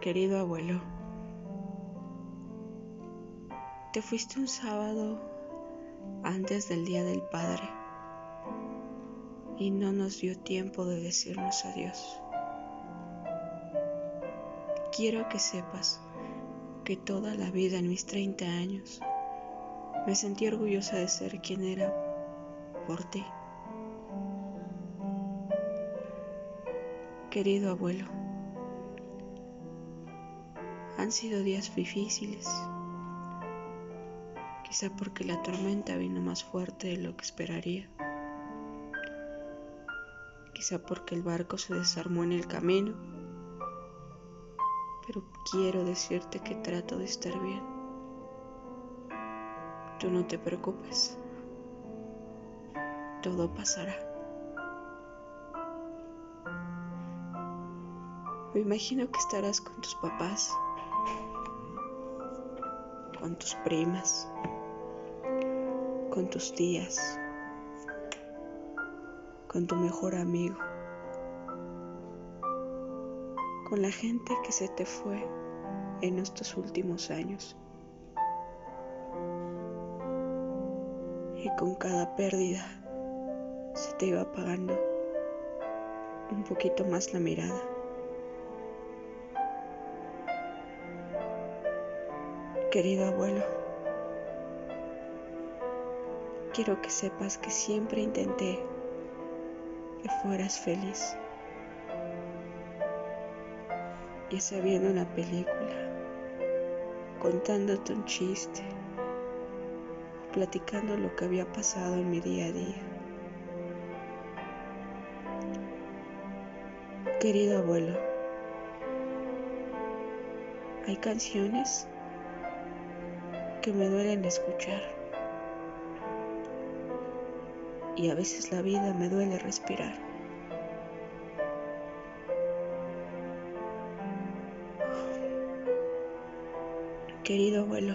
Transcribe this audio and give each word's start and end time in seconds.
Querido 0.00 0.38
abuelo, 0.38 0.80
te 3.92 4.00
fuiste 4.00 4.38
un 4.38 4.46
sábado 4.46 5.18
antes 6.22 6.68
del 6.68 6.84
Día 6.84 7.02
del 7.02 7.20
Padre 7.20 7.68
y 9.58 9.72
no 9.72 9.90
nos 9.90 10.20
dio 10.20 10.38
tiempo 10.38 10.84
de 10.84 11.00
decirnos 11.00 11.64
adiós. 11.64 12.22
Quiero 14.96 15.28
que 15.28 15.40
sepas 15.40 16.00
que 16.84 16.96
toda 16.96 17.34
la 17.34 17.50
vida 17.50 17.78
en 17.78 17.88
mis 17.88 18.06
30 18.06 18.44
años 18.44 19.00
me 20.06 20.14
sentí 20.14 20.46
orgullosa 20.46 20.96
de 20.96 21.08
ser 21.08 21.40
quien 21.40 21.64
era 21.64 21.92
por 22.86 23.02
ti. 23.02 23.24
Querido 27.30 27.72
abuelo, 27.72 28.06
han 30.98 31.12
sido 31.12 31.44
días 31.44 31.74
difíciles, 31.76 32.48
quizá 34.64 34.90
porque 34.96 35.24
la 35.24 35.40
tormenta 35.42 35.96
vino 35.96 36.20
más 36.20 36.42
fuerte 36.42 36.88
de 36.88 36.96
lo 36.96 37.16
que 37.16 37.24
esperaría, 37.24 37.88
quizá 40.52 40.80
porque 40.80 41.14
el 41.14 41.22
barco 41.22 41.56
se 41.56 41.72
desarmó 41.72 42.24
en 42.24 42.32
el 42.32 42.48
camino, 42.48 42.96
pero 45.06 45.22
quiero 45.52 45.84
decirte 45.84 46.40
que 46.40 46.56
trato 46.56 46.98
de 46.98 47.04
estar 47.04 47.40
bien. 47.40 47.62
Tú 50.00 50.10
no 50.10 50.26
te 50.26 50.36
preocupes, 50.36 51.16
todo 53.22 53.54
pasará. 53.54 53.94
Me 58.52 58.60
imagino 58.60 59.08
que 59.08 59.18
estarás 59.20 59.60
con 59.60 59.80
tus 59.80 59.94
papás, 59.96 60.52
con 63.28 63.36
tus 63.36 63.54
primas, 63.56 64.26
con 66.08 66.30
tus 66.30 66.50
tías, 66.54 67.20
con 69.48 69.66
tu 69.66 69.74
mejor 69.74 70.14
amigo, 70.14 70.56
con 73.68 73.82
la 73.82 73.90
gente 73.90 74.32
que 74.46 74.50
se 74.50 74.68
te 74.68 74.86
fue 74.86 75.22
en 76.00 76.18
estos 76.18 76.56
últimos 76.56 77.10
años. 77.10 77.54
Y 81.36 81.54
con 81.58 81.74
cada 81.74 82.16
pérdida 82.16 82.64
se 83.74 83.92
te 83.96 84.06
iba 84.06 84.22
apagando 84.22 84.72
un 86.30 86.44
poquito 86.44 86.82
más 86.86 87.12
la 87.12 87.20
mirada. 87.20 87.77
Querido 92.70 93.06
abuelo, 93.06 93.42
quiero 96.52 96.78
que 96.82 96.90
sepas 96.90 97.38
que 97.38 97.48
siempre 97.48 98.02
intenté 98.02 98.62
que 100.02 100.08
fueras 100.22 100.60
feliz. 100.60 101.16
Ya 104.28 104.38
sea 104.38 104.60
viendo 104.60 104.90
una 104.90 105.06
película, 105.14 105.88
contándote 107.22 107.94
un 107.94 108.04
chiste, 108.04 108.60
platicando 110.34 110.94
lo 110.98 111.16
que 111.16 111.24
había 111.24 111.50
pasado 111.50 111.94
en 111.94 112.10
mi 112.10 112.20
día 112.20 112.44
a 112.44 112.52
día. 112.52 112.82
Querido 117.18 117.60
abuelo, 117.60 117.96
hay 120.86 120.98
canciones 120.98 121.88
que 123.60 123.72
me 123.72 123.88
duelen 123.88 124.24
escuchar. 124.24 124.82
Y 127.96 128.10
a 128.10 128.14
veces 128.14 128.52
la 128.52 128.62
vida 128.62 128.94
me 128.94 129.08
duele 129.08 129.38
respirar. 129.38 129.94
Querido 137.24 137.62
abuelo, 137.62 137.94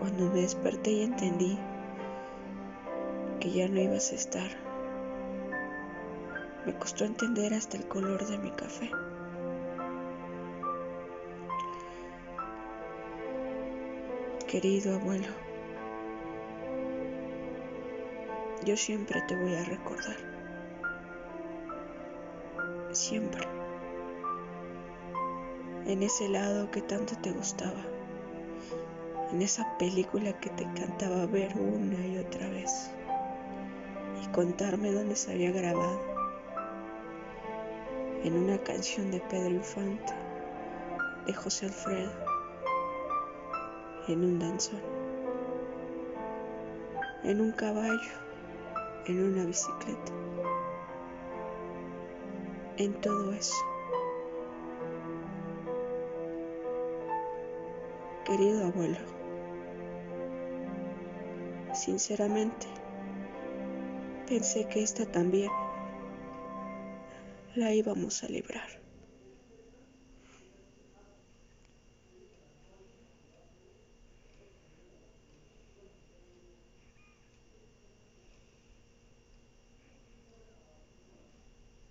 cuando 0.00 0.24
me 0.30 0.40
desperté 0.40 0.90
y 0.90 1.02
entendí 1.04 1.58
que 3.38 3.50
ya 3.50 3.68
no 3.68 3.80
ibas 3.80 4.10
a 4.10 4.16
estar, 4.16 4.50
me 6.66 6.74
costó 6.74 7.04
entender 7.04 7.54
hasta 7.54 7.76
el 7.76 7.86
color 7.86 8.26
de 8.26 8.38
mi 8.38 8.50
café. 8.50 8.90
Querido 14.48 14.94
abuelo, 14.94 15.28
yo 18.64 18.78
siempre 18.78 19.20
te 19.28 19.36
voy 19.36 19.54
a 19.54 19.62
recordar. 19.62 20.16
Siempre. 22.92 23.46
En 25.84 26.02
ese 26.02 26.30
lado 26.30 26.70
que 26.70 26.80
tanto 26.80 27.14
te 27.18 27.30
gustaba. 27.32 27.84
En 29.30 29.42
esa 29.42 29.76
película 29.76 30.32
que 30.40 30.48
te 30.48 30.64
encantaba 30.64 31.26
ver 31.26 31.54
una 31.54 32.06
y 32.06 32.16
otra 32.16 32.48
vez. 32.48 32.90
Y 34.24 34.28
contarme 34.28 34.92
dónde 34.92 35.14
se 35.14 35.32
había 35.32 35.50
grabado. 35.50 36.00
En 38.24 38.32
una 38.32 38.56
canción 38.56 39.10
de 39.10 39.20
Pedro 39.20 39.50
Infante, 39.50 40.14
de 41.26 41.34
José 41.34 41.66
Alfredo 41.66 42.27
en 44.08 44.24
un 44.24 44.38
danzón, 44.38 44.80
en 47.24 47.40
un 47.42 47.52
caballo, 47.52 48.12
en 49.06 49.22
una 49.22 49.44
bicicleta, 49.44 50.12
en 52.78 52.94
todo 53.02 53.32
eso. 53.32 53.56
Querido 58.24 58.66
abuelo, 58.66 58.98
sinceramente, 61.74 62.66
pensé 64.26 64.66
que 64.68 64.82
esta 64.82 65.04
también 65.04 65.50
la 67.54 67.72
íbamos 67.74 68.22
a 68.22 68.28
librar. 68.28 68.87